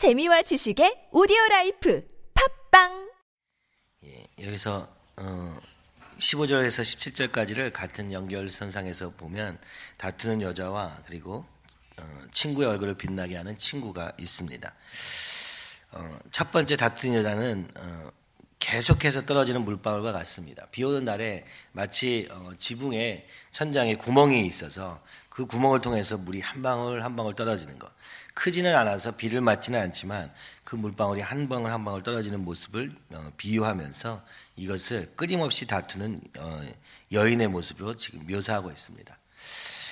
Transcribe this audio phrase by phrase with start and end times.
[0.00, 2.02] 재미와 지식의 오디오 라이프
[2.70, 3.10] 팟빵
[4.06, 4.88] 예, 여기서
[5.18, 5.60] 어,
[6.18, 6.80] 15절에서
[7.30, 9.58] 17절까지를 같은 연결선상에서 보면
[9.98, 11.44] 다투는 여자와 그리고
[11.98, 14.74] 어, 친구의 얼굴을 빛나게 하는 친구가 있습니다.
[15.92, 18.10] 어, 첫 번째 다투는 여자는 어,
[18.58, 20.66] 계속해서 떨어지는 물방울과 같습니다.
[20.70, 27.04] 비 오는 날에 마치 어, 지붕에 천장에 구멍이 있어서 그 구멍을 통해서 물이 한 방울
[27.04, 27.90] 한 방울 떨어지는 것.
[28.34, 30.32] 크지는 않아서 비를 맞지는 않지만
[30.64, 34.22] 그 물방울이 한 방울 한 방울 떨어지는 모습을 어, 비유하면서
[34.56, 36.62] 이것을 끊임없이 다투는 어,
[37.12, 39.18] 여인의 모습으로 지금 묘사하고 있습니다.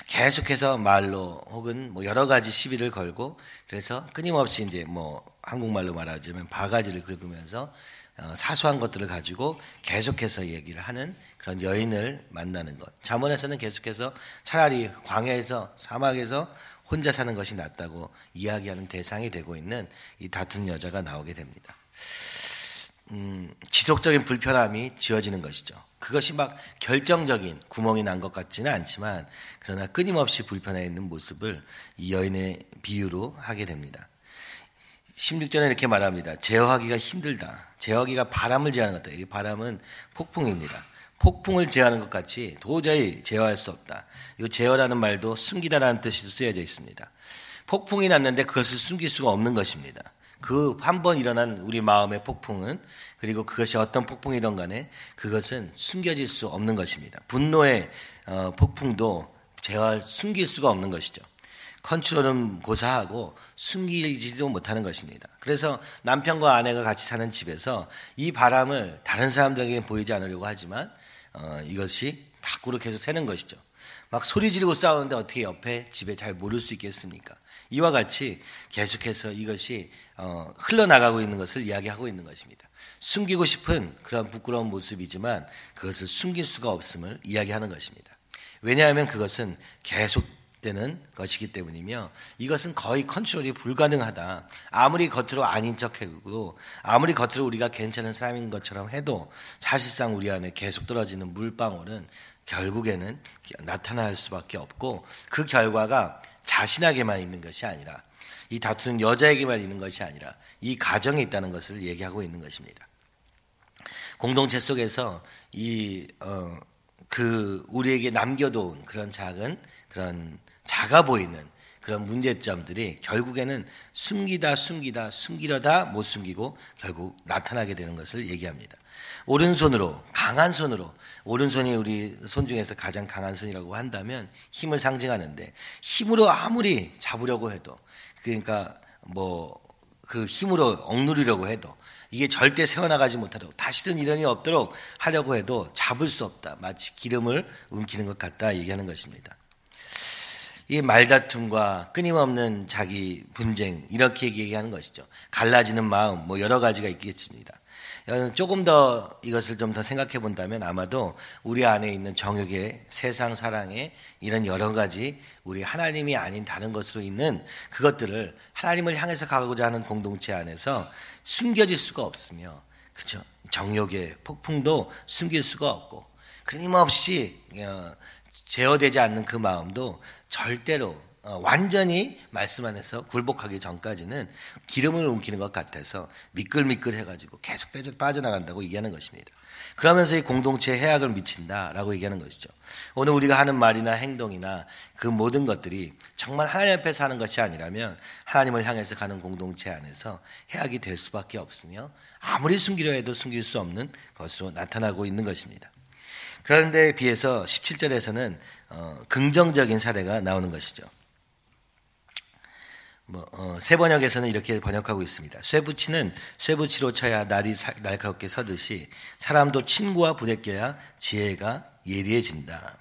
[0.06, 3.38] 계속해서 말로 혹은 뭐 여러 가지 시비를 걸고
[3.69, 7.73] 그래서 끊임없이 이제 뭐 한국말로 말하자면 바가지를 긁으면서
[8.20, 12.92] 어, 사소한 것들을 가지고 계속해서 얘기를 하는 그런 여인을 만나는 것.
[13.02, 14.12] 잠언에서는 계속해서
[14.45, 16.52] 차라리 광야에서 사막에서
[16.91, 19.88] 혼자 사는 것이 낫다고 이야기하는 대상이 되고 있는
[20.19, 21.74] 이 다툰 여자가 나오게 됩니다.
[23.11, 25.75] 음, 지속적인 불편함이 지어지는 것이죠.
[25.98, 29.27] 그것이 막 결정적인 구멍이 난 것 같지는 않지만
[29.61, 31.62] 그러나 끊임없이 불편해 있는 모습을
[31.97, 34.09] 이 여인의 비유로 하게 됩니다.
[35.16, 36.36] 16절에 이렇게 말합니다.
[36.36, 37.66] 제어하기가 힘들다.
[37.78, 39.16] 제어하기가 바람을 제어하는 것 같다.
[39.16, 39.81] 이 바람은
[40.14, 40.84] 폭풍입니다.
[41.19, 44.05] 폭풍을 제어하는 것 같이 도저히 제어할 수 없다.
[44.41, 47.10] 이 제어라는 말도 숨기다라는 뜻이 쓰여져 있습니다.
[47.66, 50.02] 폭풍이 났는데 그것을 숨길 수가 없는 것입니다.
[50.41, 52.80] 그 한 번 일어난 우리 마음의 폭풍은
[53.19, 57.20] 그리고 그것이 어떤 폭풍이든 간에 그것은 숨겨질 수 없는 것입니다.
[57.28, 57.91] 분노의
[58.27, 61.22] 어, 폭풍도 제어할 숨길 수가 없는 것이죠.
[61.82, 65.28] 컨트롤은 고사하고 숨기지도 못하는 것입니다.
[65.41, 70.92] 그래서 남편과 아내가 같이 사는 집에서 이 바람을 다른 사람들에게 보이지 않으려고 하지만
[71.39, 73.56] 어, 이것이 밖으로 계속 새는 것이죠.
[74.11, 77.36] 막 소리 지르고 싸우는데 어떻게 옆에 집에 잘 모를 수 있겠습니까?
[77.70, 82.69] 이와 같이 계속해서 이것이 어, 흘러나가고 있는 것을 이야기하고 있는 것입니다.
[83.00, 88.16] 숨기고 싶은 그런 부끄러운 모습이지만 그것을 숨길 수가 없음을 이야기하는 것입니다.
[88.62, 90.25] 왜냐하면 그것은 계속
[90.60, 94.48] 되는 것이기 때문이며 이것은 거의 컨트롤이 불가능하다.
[94.70, 99.30] 아무리 겉으로 아닌 척해도 아무리 겉으로 우리가 괜찮은 사람인 것처럼 해도
[99.60, 102.08] 사실상 우리 안에 계속 떨어지는 물방울은
[102.46, 103.20] 결국에는
[103.60, 108.02] 나타날 수밖에 없고 그 결과가 자신에게만 있는 것이 아니라
[108.50, 112.88] 이 다투는 여자에게만 있는 것이 아니라 이 가정에 있다는 것을 얘기하고 있는 것입니다.
[114.19, 116.58] 공동체 속에서 이, 어,
[117.08, 121.47] 그, 우리에게 남겨놓은 그런 작은 그런 작아 보이는
[121.81, 128.76] 그런 문제점들이 결국에는 숨기다 숨기다 숨기려다 못 숨기고 결국 나타나게 되는 것을 얘기합니다.
[129.26, 130.94] 오른손으로 강한 손으로
[131.25, 137.78] 오른손이 우리 손 중에서 가장 강한 손이라고 한다면 힘을 상징하는데 힘으로 아무리 잡으려고 해도
[138.22, 139.69] 그러니까 뭐
[140.09, 141.76] 그 힘으로 억누르려고 해도
[142.10, 146.56] 이게 절대 세워나가지 못하도록 다시는 이런 일이 없도록 하려고 해도 잡을 수 없다.
[146.60, 149.37] 마치 기름을 움키는 것 같다 얘기하는 것입니다.
[150.71, 155.06] 이 말다툼과 끊임없는 자기 분쟁 이렇게 얘기하는 것이죠.
[155.31, 157.59] 갈라지는 마음 뭐 여러 가지가 있겠습니다.
[158.34, 164.47] 조금 더 이것을 좀 더 생각해 본다면 아마도 우리 안에 있는 정욕의 세상 사랑의 이런
[164.47, 170.91] 여러 가지 우리 하나님이 아닌 다른 것으로 있는 그것들을 하나님을 향해서 가고자 하는 공동체 안에서
[171.23, 172.62] 숨겨질 수가 없으며
[172.95, 176.06] 그죠 정욕의 폭풍도 숨길 수가 없고
[176.45, 177.95] 끊임없이 어,
[178.48, 184.28] 제어되지 않는 그 마음도 절대로 어, 완전히 말씀 안에서 굴복하기 전까지는
[184.66, 189.31] 기름을 옮기는 것 같아서 미끌미끌 해가지고 계속 빠져, 빠져나간다고 얘기하는 것입니다.
[189.76, 192.48] 그러면서 이 공동체에 해악을 미친다라고 얘기하는 것이죠.
[192.94, 194.66] 오늘 우리가 하는 말이나 행동이나
[194.97, 200.20] 그 모든 것들이 정말 하나님 앞에서 하는 것이 아니라면 하나님을 향해서 가는 공동체 안에서
[200.53, 205.70] 해악이 될 수밖에 없으며 아무리 숨기려 해도 숨길 수 없는 것으로 나타나고 있는 것입니다.
[206.48, 208.38] 그런데 비해서 17절에서는
[208.70, 210.82] 어, 긍정적인 사례가 나오는 것이죠.
[213.04, 215.41] 뭐, 어, 세 번역에서는 이렇게 번역하고 있습니다.
[215.42, 218.88] 쇠붙이는 쇠붙이로 쳐야 날이 사, 날카롭게 서듯이
[219.19, 222.78] 사람도 친구와 부대껴야 지혜가 예리해진다.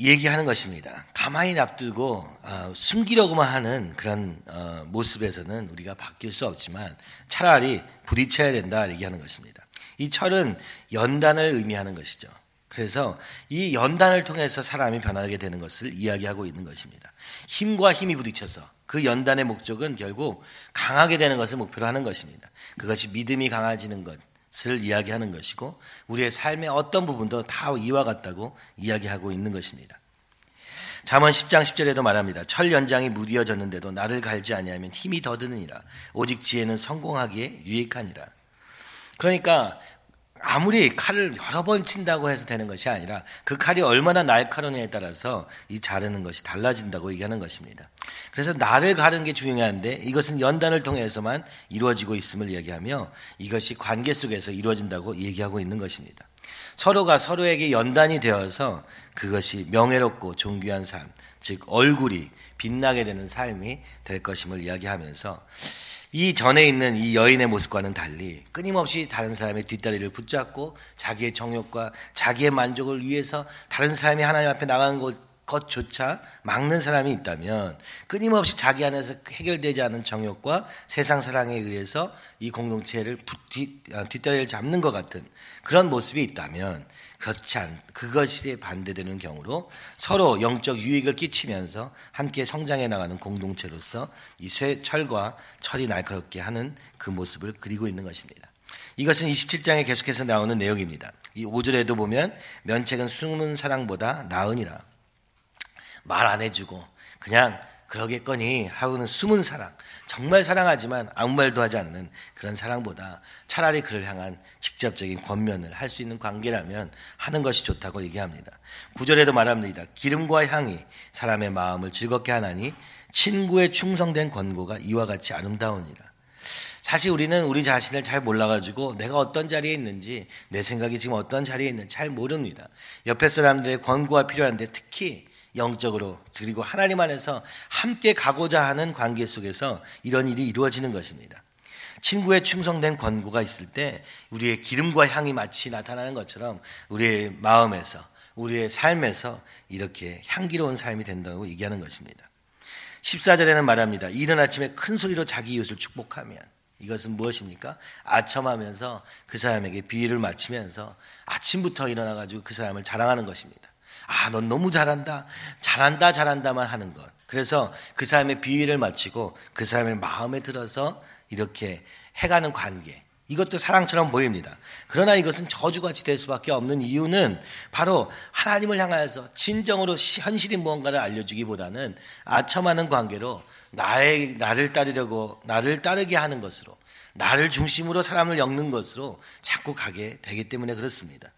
[0.00, 1.06] 얘기하는 것입니다.
[1.14, 6.96] 가만히 납두고 어, 숨기려고만 하는 그런 어, 모습에서는 우리가 바뀔 수 없지만
[7.28, 9.64] 차라리 부딪혀야 된다 얘기하는 것입니다.
[10.02, 10.58] 이 철은
[10.92, 12.28] 연단을 의미하는 것이죠.
[12.68, 13.18] 그래서
[13.48, 17.12] 이 연단을 통해서 사람이 변하게 되는 것을 이야기하고 있는 것입니다.
[17.46, 22.50] 힘과 힘이 부딪혀서 그 연단의 목적은 결국 강하게 되는 것을 목표로 하는 것입니다.
[22.78, 25.78] 그것이 믿음이 강해지는 것을 이야기하는 것이고
[26.08, 30.00] 우리의 삶의 어떤 부분도 다 이와 같다고 이야기하고 있는 것입니다.
[31.04, 32.44] 잠언 10장 10절에도 말합니다.
[32.44, 35.80] 철 연장이 무디어졌는데도 나를 갈지 아니하면 힘이 더 드느니라.
[36.12, 38.26] 오직 지혜는 성공하기에 유익하니라.
[39.18, 39.78] 그러니까
[40.44, 45.80] 아무리 칼을 여러 번 친다고 해서 되는 것이 아니라 그 칼이 얼마나 날카로냐에 따라서 이
[45.80, 47.88] 자르는 것이 달라진다고 얘기하는 것입니다.
[48.32, 55.16] 그래서 나를 가르는 게 중요한데 이것은 연단을 통해서만 이루어지고 있음을 얘기하며 이것이 관계 속에서 이루어진다고
[55.16, 56.26] 얘기하고 있는 것입니다.
[56.74, 58.82] 서로가 서로에게 연단이 되어서
[59.14, 61.08] 그것이 명예롭고 존귀한 삶,
[61.40, 65.40] 즉 얼굴이 빛나게 되는 삶이 될 것임을 이야기하면서
[66.14, 72.50] 이 전에 있는 이 여인의 모습과는 달리 끊임없이 다른 사람의 뒷다리를 붙잡고 자기의 정욕과 자기의
[72.50, 75.16] 만족을 위해서 다른 사람이 하나님 앞에 나가는 것,
[75.46, 77.78] 것조차 막는 사람이 있다면
[78.08, 83.16] 끊임없이 자기 안에서 해결되지 않은 정욕과 세상 사랑에 의해서 이 공동체를
[83.94, 85.24] 아, 뒷다리를 잡는 것 같은
[85.62, 86.84] 그런 모습이 있다면
[87.22, 94.08] 그렇지 않, 그것이 반대되는 경우로 서로 영적 유익을 끼치면서 함께 성장해 나가는 공동체로서
[94.40, 98.50] 이 쇠, 철과 철이 날카롭게 하는 그 모습을 그리고 있는 것입니다.
[98.96, 101.12] 이것은 27장에 계속해서 나오는 내용입니다.
[101.36, 102.34] 이 5절에도 보면
[102.64, 104.80] 면책은 숨은 사랑보다 나으니라.
[106.02, 106.84] 말 안 해주고
[107.20, 109.70] 그냥 그러겠거니 하고는 숨은 사랑.
[110.12, 116.02] 정말 사랑하지만 아무 말도 하지 않는 그런 사랑보다 차라리 그를 향한 직접적인 권면을 할 수
[116.02, 118.52] 있는 관계라면 하는 것이 좋다고 얘기합니다.
[118.94, 119.84] 구절에도 말합니다.
[119.94, 120.78] 기름과 향이
[121.12, 122.74] 사람의 마음을 즐겁게 하나니
[123.10, 126.04] 친구의 충성된 권고가 이와 같이 아름다우니라.
[126.82, 131.70] 사실 우리는 우리 자신을 잘 몰라가지고 내가 어떤 자리에 있는지 내 생각이 지금 어떤 자리에
[131.70, 132.68] 있는지 잘 모릅니다.
[133.06, 140.28] 옆에 사람들의 권고가 필요한데 특히 영적으로 그리고 하나님 안에서 함께 가고자 하는 관계 속에서 이런
[140.28, 141.42] 일이 이루어지는 것입니다.
[142.00, 148.04] 친구의 충성된 권고가 있을 때 우리의 기름과 향이 마치 나타나는 것처럼 우리의 마음에서
[148.34, 152.28] 우리의 삶에서 이렇게 향기로운 삶이 된다고 얘기하는 것입니다.
[153.02, 154.08] 14절에는 말합니다.
[154.08, 156.38] 이른 아침에 큰 소리로 자기 이웃을 축복하면
[156.78, 157.76] 이것은 무엇입니까?
[158.04, 160.96] 아첨하면서 그 사람에게 비위를 맞추면서
[161.26, 163.71] 아침부터 일어나가지고 그 사람을 자랑하는 것입니다.
[164.06, 165.26] 아, 넌 너무 잘한다.
[165.60, 167.04] 잘한다, 잘한다만 하는 것.
[167.26, 171.82] 그래서 그 사람의 비위를 마치고 그 사람의 마음에 들어서 이렇게
[172.16, 173.02] 해가는 관계.
[173.28, 174.58] 이것도 사랑처럼 보입니다.
[174.88, 177.40] 그러나 이것은 저주같이 될 수밖에 없는 이유는
[177.70, 186.40] 바로 하나님을 향하여서 진정으로 현실인 무언가를 알려주기보다는 아첨하는 관계로 나의, 나를 따르려고, 나를 따르게 하는
[186.40, 186.76] 것으로,
[187.14, 191.30] 나를 중심으로 사람을 엮는 것으로 자꾸 가게 되기 때문에 그렇습니다.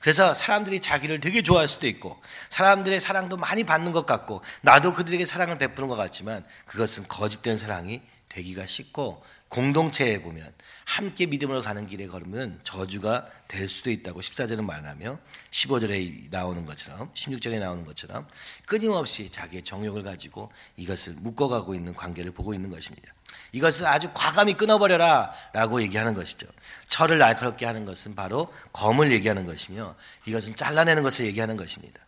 [0.00, 2.20] 그래서 사람들이 자기를 되게 좋아할 수도 있고
[2.50, 8.02] 사람들의 사랑도 많이 받는 것 같고 나도 그들에게 사랑을 베푸는 것 같지만 그것은 거짓된 사랑이
[8.28, 10.52] 되기가 쉽고 공동체에 보면
[10.84, 15.18] 함께 믿음으로 가는 길에 걸으면 저주가 될 수도 있다고 14절은 말하며
[15.50, 18.26] 15절에 나오는 것처럼 16절에 나오는 것처럼
[18.66, 23.15] 끊임없이 자기의 정욕을 가지고 이것을 묶어가고 있는 관계를 보고 있는 것입니다.
[23.56, 26.46] 이것을 아주 과감히 끊어버려라 라고 얘기하는 것이죠.
[26.88, 29.94] 철을 날카롭게 하는 것은 바로 검을 얘기하는 것이며
[30.26, 32.00] 이것은 잘라내는 것을 얘기하는 것입니다.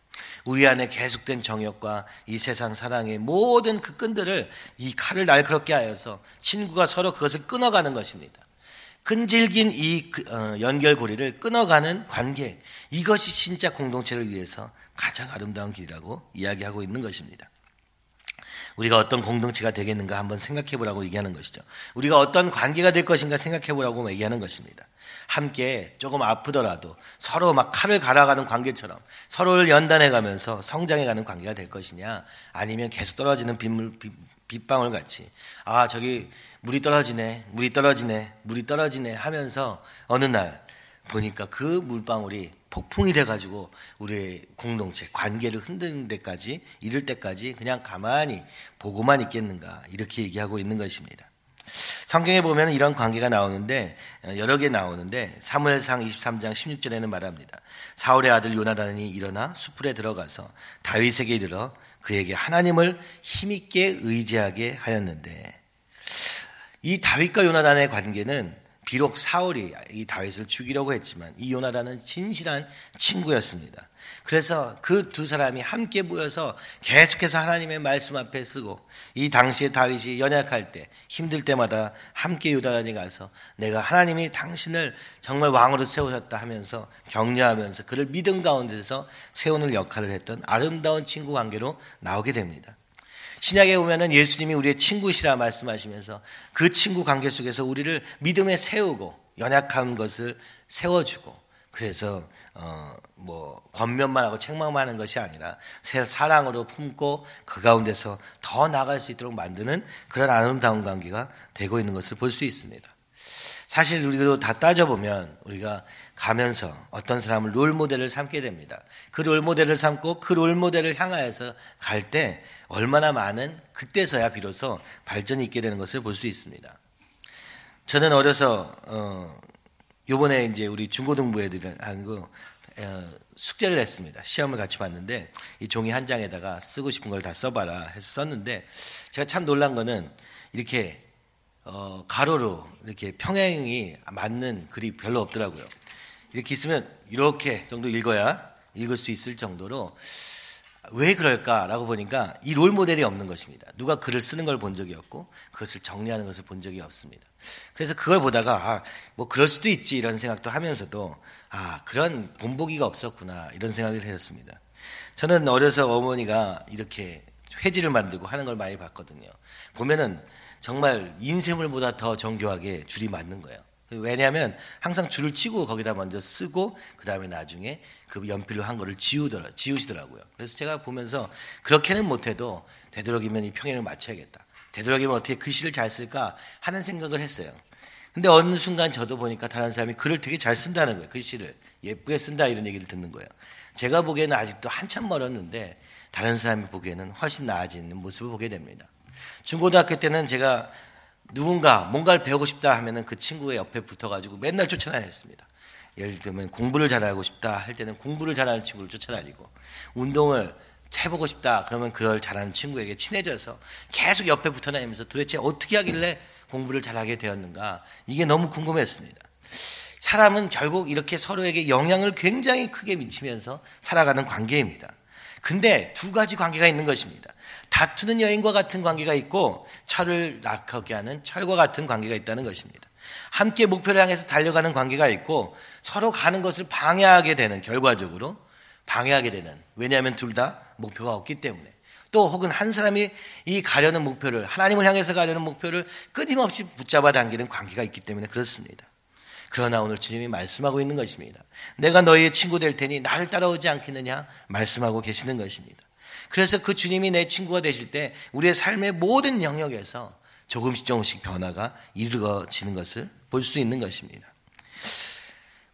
[0.44, 6.86] 우리 안에 계속된 정욕과 이 세상 사랑의 모든 그 끈들을 이 칼을 날카롭게 하여서 친구가
[6.86, 8.42] 서로 그것을 끊어가는 것입니다.
[9.04, 12.60] 끈질긴 이 그, 어, 연결고리를 끊어가는 관계
[12.90, 17.48] 이것이 진짜 공동체를 위해서 가장 아름다운 길이라고 이야기하고 있는 것입니다.
[18.78, 21.60] 우리가 어떤 공동체가 되겠는가 한번 생각해 보라고 얘기하는 것이죠.
[21.94, 24.86] 우리가 어떤 관계가 될 것인가 생각해 보라고 얘기하는 것입니다.
[25.26, 28.98] 함께 조금 아프더라도 서로 막 칼을 갈아가는 관계처럼
[29.28, 33.92] 서로를 연단해 가면서 성장해 가는 관계가 될 것이냐 아니면 계속 떨어지는 빗물,
[34.46, 35.30] 빗방울 같이
[35.64, 40.64] 아 저기 물이 떨어지네 물이 떨어지네 물이 떨어지네 하면서 어느 날
[41.08, 48.42] 보니까 그 물방울이 폭풍이 돼가지고 우리의 공동체 관계를 흔드는 데까지 이를 때까지 그냥 가만히
[48.78, 51.28] 보고만 있겠는가 이렇게 얘기하고 있는 것입니다.
[52.06, 53.96] 성경에 보면 이런 관계가 나오는데
[54.36, 57.60] 여러 개 나오는데 사무엘상 23장 16절에는 말합니다.
[57.96, 60.48] 사울의 아들 요나단이 일어나 수풀에 들어가서
[60.82, 65.54] 다윗에게 이르러 그에게 하나님을 힘있게 의지하게 하였는데
[66.82, 68.56] 이 다윗과 요나단의 관계는
[68.88, 72.66] 비록 사울이 이 다윗을 죽이려고 했지만 이 요나단은 진실한
[72.96, 73.86] 친구였습니다.
[74.24, 78.80] 그래서 그 두 사람이 함께 모여서 계속해서 하나님의 말씀 앞에 쓰고
[79.14, 85.84] 이 당시에 다윗이 연약할 때 힘들 때마다 함께 요나단이 가서 내가 하나님이 당신을 정말 왕으로
[85.84, 92.77] 세우셨다 하면서 격려하면서 그를 믿음 가운데서 세우는 역할을 했던 아름다운 친구 관계로 나오게 됩니다.
[93.40, 96.20] 신약에 보면은 예수님이 우리의 친구시라 말씀하시면서
[96.52, 104.38] 그 친구 관계 속에서 우리를 믿음에 세우고 연약한 것을 세워주고 그래서 어, 뭐 권면만 하고
[104.38, 110.82] 책망만 하는 것이 아니라 사랑으로 품고 그 가운데서 더 나갈 수 있도록 만드는 그런 아름다운
[110.82, 112.88] 관계가 되고 있는 것을 볼 수 있습니다.
[113.68, 115.84] 사실 우리도 다 따져보면 우리가
[116.18, 118.82] 가면서 어떤 사람을 롤 모델을 삼게 됩니다.
[119.12, 125.44] 그 롤 모델을 삼고 그 롤 모델을 향하여서 갈 때 얼마나 많은 그때서야 비로소 발전이
[125.44, 126.76] 있게 되는 것을 볼 수 있습니다.
[127.86, 129.40] 저는 어려서 어
[130.08, 132.28] 요번에 이제 우리 중고등부 애들하고
[132.78, 134.22] 어, 숙제를 했습니다.
[134.22, 138.66] 시험을 같이 봤는데 이 종이 한 장에다가 쓰고 싶은 걸 다 써봐라 해서 썼는데
[139.12, 140.10] 제가 참 놀란 거는
[140.52, 141.02] 이렇게
[141.64, 145.64] 어, 가로로 이렇게 평행이 맞는 글이 별로 없더라고요.
[146.32, 149.96] 이렇게 있으면 이렇게 정도 읽어야 읽을 수 있을 정도로
[150.92, 153.70] 왜 그럴까라고 보니까 이 롤 모델이 없는 것입니다.
[153.76, 157.26] 누가 글을 쓰는 걸 본 적이 없고 그것을 정리하는 것을 본 적이 없습니다.
[157.74, 158.82] 그래서 그걸 보다가 아,
[159.14, 161.16] 뭐 그럴 수도 있지 이런 생각도 하면서도
[161.50, 164.58] 아 그런 본보기가 없었구나 이런 생각을 했었습니다.
[165.16, 167.22] 저는 어려서 어머니가 이렇게
[167.64, 169.28] 회지를 만들고 하는 걸 많이 봤거든요.
[169.74, 170.22] 보면은
[170.60, 173.60] 정말 인쇄물보다 더 정교하게 줄이 맞는 거예요.
[173.90, 179.50] 왜냐하면 항상 줄을 치고 거기다 먼저 쓰고 그 다음에 나중에 그 연필로 한 거를 지우더라
[179.54, 180.22] 지우시더라고요.
[180.36, 181.30] 그래서 제가 보면서
[181.62, 184.44] 그렇게는 못해도 되도록이면 이 평행을 맞춰야겠다.
[184.72, 187.52] 되도록이면 어떻게 글씨를 잘 쓸까 하는 생각을 했어요.
[188.12, 191.08] 근데 어느 순간 저도 보니까 다른 사람이 글을 되게 잘 쓴다는 거예요.
[191.08, 191.54] 글씨를
[191.84, 193.28] 예쁘게 쓴다 이런 얘기를 듣는 거예요.
[193.74, 195.80] 제가 보기에는 아직도 한참 멀었는데
[196.10, 198.86] 다른 사람이 보기에는 훨씬 나아지는 모습을 보게 됩니다.
[199.44, 200.70] 중고등학교 때는 제가
[201.32, 205.46] 누군가 뭔가를 배우고 싶다 하면은 그 친구의 옆에 붙어가지고 맨날 쫓아다녔습니다.
[205.98, 209.48] 예를 들면 공부를 잘하고 싶다 할 때는 공부를 잘하는 친구를 쫓아다니고
[209.94, 210.54] 운동을
[210.96, 213.58] 해보고 싶다 그러면 그걸 잘하는 친구에게 친해져서
[213.92, 216.18] 계속 옆에 붙어 다니면서 도대체 어떻게 하길래
[216.50, 219.18] 공부를 잘하게 되었는가 이게 너무 궁금했습니다.
[220.00, 224.90] 사람은 결국 이렇게 서로에게 영향을 굉장히 크게 미치면서 살아가는 관계입니다.
[225.42, 227.32] 근데 두 가지 관계가 있는 것입니다.
[227.70, 232.88] 다투는 여인과 같은 관계가 있고 철을 낙하게 하는 철과 같은 관계가 있다는 것입니다.
[233.30, 238.36] 함께 목표를 향해서 달려가는 관계가 있고 서로 가는 것을 방해하게 되는 결과적으로
[238.86, 241.72] 방해하게 되는 왜냐하면 둘 다 목표가 없기 때문에
[242.10, 243.10] 또 혹은 한 사람이
[243.46, 248.86] 이 가려는 목표를 하나님을 향해서 가려는 목표를 끊임없이 붙잡아 당기는 관계가 있기 때문에 그렇습니다.
[249.50, 251.42] 그러나 오늘 주님이 말씀하고 있는 것입니다.
[251.76, 255.82] 내가 너희의 친구 될 테니 나를 따라오지 않겠느냐 말씀하고 계시는 것입니다.
[256.28, 260.16] 그래서 그 주님이 내 친구가 되실 때 우리의 삶의 모든 영역에서
[260.46, 264.26] 조금씩 조금씩 변화가 이루어지는 것을 볼 수 있는 것입니다.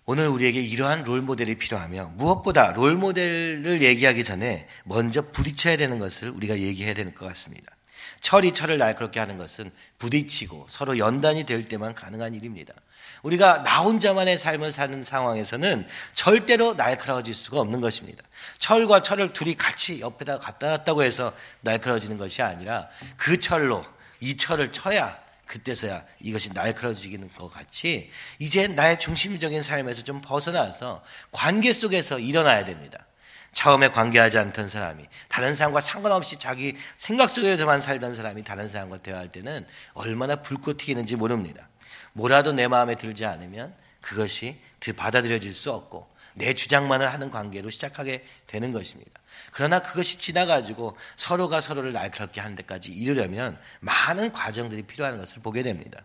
[0.07, 6.29] 오늘 우리에게 이러한 롤 모델이 필요하며 무엇보다 롤 모델을 얘기하기 전에 먼저 부딪혀야 되는 것을
[6.31, 7.74] 우리가 얘기해야 되는 것 같습니다.
[8.21, 12.75] 철이 철을 날카롭게 하는 것은 부딪히고 서로 연단이 될 때만 가능한 일입니다.
[13.23, 18.23] 우리가 나 혼자만의 삶을 사는 상황에서는 절대로 날카로워질 수가 없는 것입니다.
[18.59, 21.33] 철과 철을 둘이 같이 옆에다 갖다 놨다고 해서
[21.63, 23.85] 날카로워지는 것이 아니라 그 철로
[24.21, 31.73] 이 철을 쳐야 그때서야 이것이 날카로워지는 것 같이 이제 나의 중심적인 삶에서 좀 벗어나서 관계
[31.73, 33.07] 속에서 일어나야 됩니다.
[33.55, 39.31] 처음에 관계하지 않던 사람이 다른 사람과 상관없이 자기 생각 속에서만 살던 사람이 다른 사람과 대화할
[39.31, 41.69] 때는 얼마나 불꽃 튀기는지 모릅니다.
[42.13, 44.59] 뭐라도 내 마음에 들지 않으면 그것이
[44.97, 49.13] 받아들여질 수 없고 내 주장만을 하는 관계로 시작하게 되는 것입니다.
[49.53, 56.03] 그러나 그것이 지나가지고 서로가 서로를 날카롭게 하는 데까지 이르려면 많은 과정들이 필요한 것을 보게 됩니다.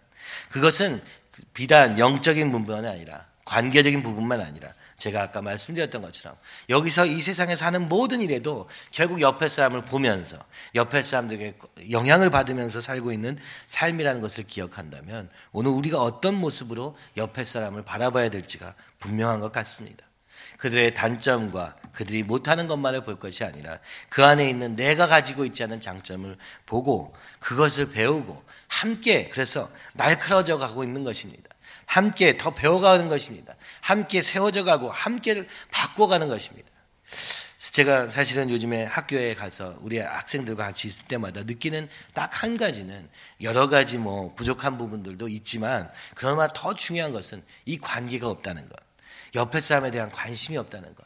[0.50, 1.02] 그것은
[1.54, 6.38] 비단 영적인 부분이 아니라 관계적인 부분만 아니라 제가 아까 말씀드렸던 것처럼
[6.70, 10.38] 여기서 이 세상에서 하는 모든 일에도 결국 옆에 사람을 보면서
[10.76, 11.58] 옆에 사람들에게
[11.92, 13.38] 영향을 받으면서 살고 있는
[13.68, 20.06] 삶이라는 것을 기억한다면 오늘 우리가 어떤 모습으로 옆에 사람을 바라봐야 될지가 분명한 것 같습니다.
[20.58, 23.80] 그들의 단점과 그들이 못하는 것만을 볼 것이 아니라
[24.10, 30.84] 그 안에 있는 내가 가지고 있지 않은 장점을 보고 그것을 배우고 함께 그래서 날카로워져 가고
[30.84, 31.50] 있는 것입니다.
[31.90, 33.56] 함께 더 배워가는 것입니다.
[33.82, 36.70] 함께 세워져 가고 함께를 바꿔가는 것입니다.
[37.58, 43.10] 제가 사실은 요즘에 학교에 가서 우리 학생들과 같이 있을 때마다 느끼는 딱 한 가지는
[43.42, 48.78] 여러 가지 뭐 부족한 부분들도 있지만 그러나 더 중요한 것은 이 관계가 없다는 것.
[49.34, 51.04] 옆에 사람에 대한 관심이 없다는 것.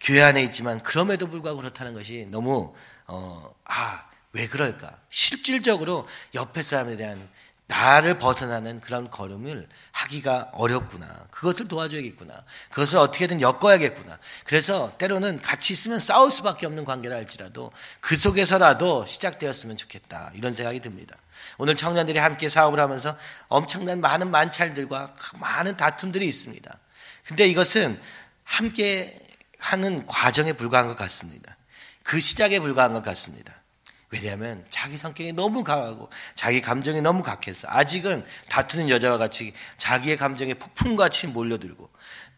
[0.00, 2.76] 교회 안에 있지만 그럼에도 불구하고 그렇다는 것이 너무
[3.08, 4.96] 어, 아, 왜 그럴까?
[5.10, 7.28] 실질적으로 옆에 사람에 대한
[7.70, 11.06] 나를 벗어나는 그런 걸음을 하기가 어렵구나.
[11.30, 12.34] 그것을 도와줘야겠구나.
[12.70, 14.18] 그것을 어떻게든 엮어야겠구나.
[14.44, 20.32] 그래서 때로는 같이 있으면 싸울 수밖에 없는 관계라 할지라도 그 속에서라도 시작되었으면 좋겠다.
[20.34, 21.16] 이런 생각이 듭니다.
[21.58, 26.76] 오늘 청년들이 함께 사업을 하면서 엄청난 많은 만찰들과 많은 다툼들이 있습니다.
[27.24, 27.98] 근데 이것은
[28.42, 29.16] 함께
[29.60, 31.56] 하는 과정에 불과한 것 같습니다.
[32.02, 33.59] 그 시작에 불과한 것 같습니다.
[34.10, 40.54] 왜냐하면 자기 성격이 너무 강하고 자기 감정이 너무 각해서 아직은 다투는 여자와 같이 자기의 감정에
[40.54, 41.88] 폭풍같이 몰려들고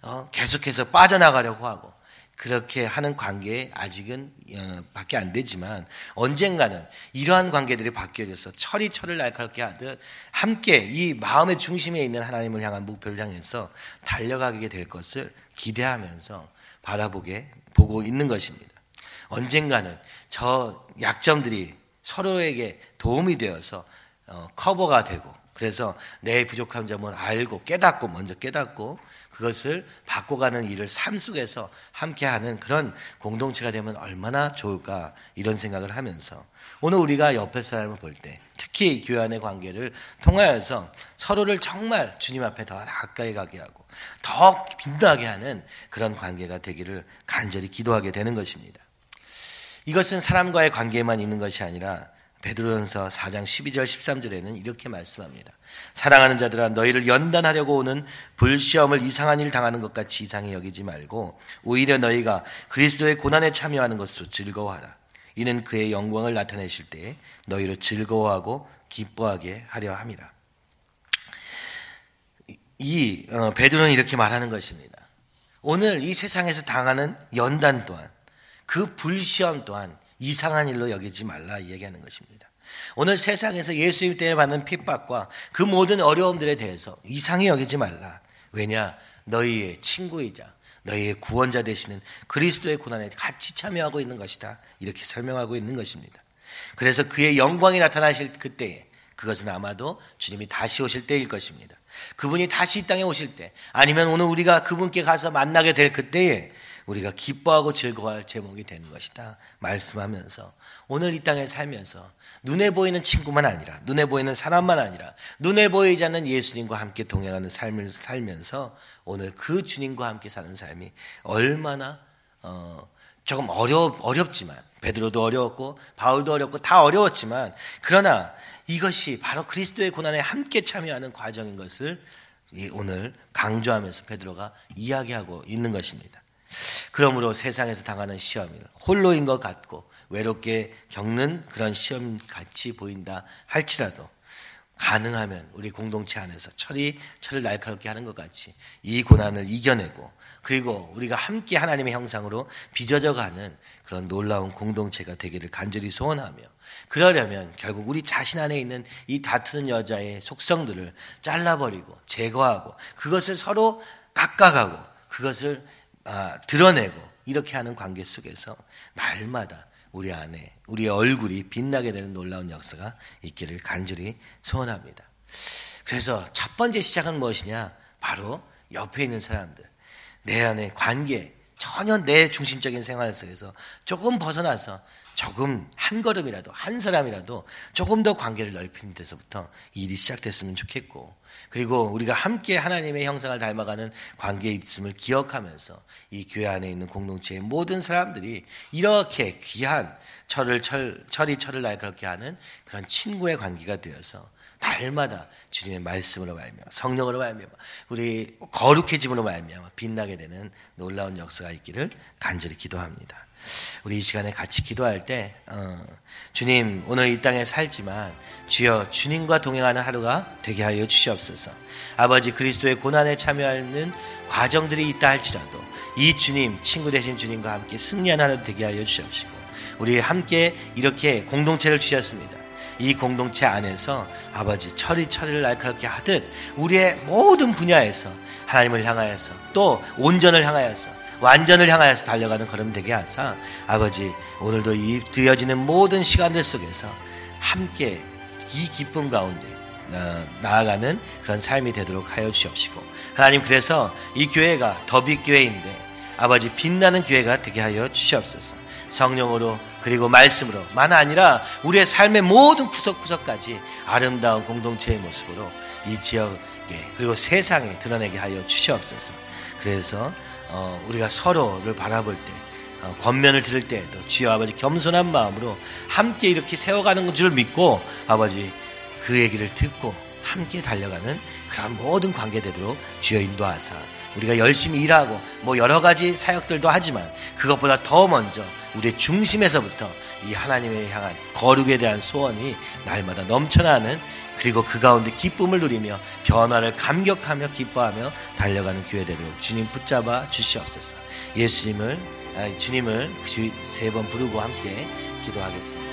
[0.02, 1.92] 어, 계속해서 빠져나가려고 하고
[2.36, 9.62] 그렇게 하는 관계에 아직은 어, 밖에 안 되지만 언젠가는 이러한 관계들이 바뀌어져서 철이 철을 날카롭게
[9.62, 9.98] 하듯
[10.30, 13.70] 함께 이 마음의 중심에 있는 하나님을 향한 목표를 향해서
[14.04, 16.48] 달려가게 될 것을 기대하면서
[16.82, 18.71] 바라보게 보고 있는 것입니다.
[19.32, 19.98] 언젠가는
[20.28, 23.84] 저 약점들이 서로에게 도움이 되어서
[24.26, 28.98] 어, 커버가 되고 그래서 내 부족한 점을 알고 깨닫고 먼저 깨닫고
[29.30, 36.44] 그것을 바꿔가는 일을 삶 속에서 함께하는 그런 공동체가 되면 얼마나 좋을까 이런 생각을 하면서
[36.80, 42.66] 오늘 우리가 옆에 사람을 볼 때 특히 교회 안의 관계를 통하여서 서로를 정말 주님 앞에
[42.66, 43.84] 더 가까이 가게 하고
[44.20, 48.81] 더 빛나게 하는 그런 관계가 되기를 간절히 기도하게 되는 것입니다.
[49.84, 52.08] 이것은 사람과의 관계에만 있는 것이 아니라
[52.42, 55.52] 베드로전서 4장 12절 13절에는 이렇게 말씀합니다.
[55.94, 58.04] 사랑하는 자들아 너희를 연단하려고 오는
[58.36, 64.28] 불시험을 이상한 일 당하는 것 같이 이상히 여기지 말고 오히려 너희가 그리스도의 고난에 참여하는 것으로
[64.28, 64.96] 즐거워하라.
[65.36, 70.30] 이는 그의 영광을 나타내실 때에 너희를 즐거워하고 기뻐하게 하려 함이라.
[72.78, 74.98] 이 어, 베드로는 이렇게 말하는 것입니다.
[75.62, 78.10] 오늘 이 세상에서 당하는 연단 또한
[78.72, 82.48] 그 불시험 또한 이상한 일로 여기지 말라 얘기하는 것입니다.
[82.96, 88.22] 오늘 세상에서 예수님 때문에 받는 핍박과 그 모든 어려움들에 대해서 이상히 여기지 말라.
[88.50, 88.96] 왜냐?
[89.24, 90.50] 너희의 친구이자
[90.84, 94.58] 너희의 구원자 되시는 그리스도의 고난에 같이 참여하고 있는 것이다.
[94.80, 96.22] 이렇게 설명하고 있는 것입니다.
[96.76, 98.86] 그래서 그의 영광이 나타나실 그때에
[99.16, 101.76] 그것은 아마도 주님이 다시 오실 때일 것입니다.
[102.16, 106.52] 그분이 다시 이 땅에 오실 때 아니면 오늘 우리가 그분께 가서 만나게 될 그때에
[106.92, 109.36] 우리가 기뻐하고 즐거워할 제목이 되는 것이다.
[109.58, 110.52] 말씀하면서
[110.88, 112.10] 오늘 이 땅에 살면서
[112.42, 117.90] 눈에 보이는 친구만 아니라 눈에 보이는 사람만 아니라 눈에 보이지 않는 예수님과 함께 동행하는 삶을
[117.92, 122.00] 살면서 오늘 그 주님과 함께 사는 삶이 얼마나
[122.42, 122.88] 어
[123.24, 128.32] 조금 어려 어렵지만 베드로도 어려웠고 바울도 어렵고 다 어려웠지만 그러나
[128.66, 132.02] 이것이 바로 그리스도의 고난에 함께 참여하는 과정인 것을
[132.72, 136.21] 오늘 강조하면서 베드로가 이야기하고 있는 것입니다.
[136.92, 138.52] 그러므로 세상에서 당하는 시험을
[138.86, 144.08] 홀로인 것 같고 외롭게 겪는 그런 시험 같이 보인다 할지라도
[144.82, 150.10] 가능하면 우리 공동체 안에서 철이 철을 날카롭게 하는 것 같이 이 고난을 이겨내고
[150.42, 156.42] 그리고 우리가 함께 하나님의 형상으로 빚어져 가는 그런 놀라운 공동체가 되기를 간절히 소원하며
[156.88, 163.80] 그러려면 결국 우리 자신 안에 있는 이 다투는 여자의 속성들을 잘라버리고 제거하고 그것을 서로
[164.14, 165.64] 깎아가고 그것을
[166.04, 168.56] 아, 드러내고 이렇게 하는 관계 속에서
[168.94, 175.04] 날마다 우리 안에 우리의 얼굴이 빛나게 되는 놀라운 역사가 있기를 간절히 소원합니다.
[175.84, 177.72] 그래서 첫 번째 시작은 무엇이냐?
[178.00, 179.64] 바로 옆에 있는 사람들,
[180.22, 183.52] 내 안에 관계, 전혀 내 중심적인 생활 속에서
[183.84, 184.82] 조금 벗어나서
[185.14, 191.14] 조금 한 걸음이라도 한 사람이라도 조금 더 관계를 넓히는 데서부터 일이 시작됐으면 좋겠고
[191.50, 197.80] 그리고 우리가 함께 하나님의 형상을 닮아가는 관계에 있음을 기억하면서 이 교회 안에 있는 공동체의 모든
[197.80, 199.94] 사람들이 이렇게 귀한
[200.26, 206.70] 철을 철, 철이 철을 날 그렇게 하는 그런 친구의 관계가 되어서 날마다 주님의 말씀으로 말미암아
[206.70, 207.52] 성령으로 말미암아
[207.88, 213.26] 우리 거룩해짐으로 말미암아 빛나게 되는 놀라운 역사가 있기를 간절히 기도합니다.
[213.84, 215.78] 우리 이 시간에 같이 기도할 때 어,
[216.32, 218.12] 주님 오늘 이 땅에 살지만
[218.46, 221.50] 주여 주님과 동행하는 하루가 되게 하여 주시옵소서.
[221.96, 223.92] 아버지 그리스도의 고난에 참여하는
[224.28, 225.62] 과정들이 있다 할지라도
[225.96, 229.30] 이 주님 친구 되신 주님과 함께 승리하는 하루 되게 하여 주시옵시고
[229.78, 232.42] 우리 함께 이렇게 공동체를 주셨습니다.
[232.78, 236.24] 이 공동체 안에서 아버지 철이 철을 날카롭게 하듯
[236.56, 238.10] 우리의 모든 분야에서
[238.46, 243.36] 하나님을 향하여서 또 온전을 향하여서 완전을 향하여서 달려가는 걸음 되게 하사
[243.68, 246.88] 아버지 오늘도 이 드려지는 모든 시간들 속에서
[247.38, 248.02] 함께
[248.52, 249.46] 이 기쁨 가운데
[249.92, 252.82] 어, 나아가는 그런 삶이 되도록 하여 주시옵시고.
[253.14, 255.76] 하나님 그래서 이 교회가 더빛 교회인데
[256.16, 258.56] 아버지 빛나는 교회가 되게 하여 주시옵소서.
[258.88, 265.50] 성령으로 그리고 말씀으로 만 아니라 우리의 삶의 모든 구석구석까지 아름다운 공동체의 모습으로
[265.86, 266.36] 이 지역에
[266.96, 269.14] 그리고 세상에 드러내게 하여 주시옵소서
[269.62, 270.12] 그래서
[270.48, 272.32] 어, 우리가 서로를 바라볼 때
[272.82, 275.56] 어, 권면을 들을 때에도 주여 아버지 겸손한 마음으로
[275.88, 278.52] 함께 이렇게 세워가는 줄 믿고 아버지
[279.02, 281.18] 그 얘기를 듣고 함께 달려가는
[281.50, 283.76] 그런 모든 관계 되도록 주여 인도하사
[284.16, 288.42] 우리가 열심히 일하고 뭐 여러 가지 사역들도 하지만 그것보다 더 먼저
[288.74, 289.90] 우리의 중심에서부터
[290.26, 293.98] 이 하나님을 향한 거룩에 대한 소원이 날마다 넘쳐나는
[294.38, 300.96] 그리고 그 가운데 기쁨을 누리며 변화를 감격하며 기뻐하며 달려가는 교회 되도록 주님 붙잡아 주시옵소서.
[301.36, 301.98] 예수님을
[302.58, 303.10] 주님을
[303.62, 304.86] 세 번 부르고 함께
[305.24, 305.91] 기도하겠습니다.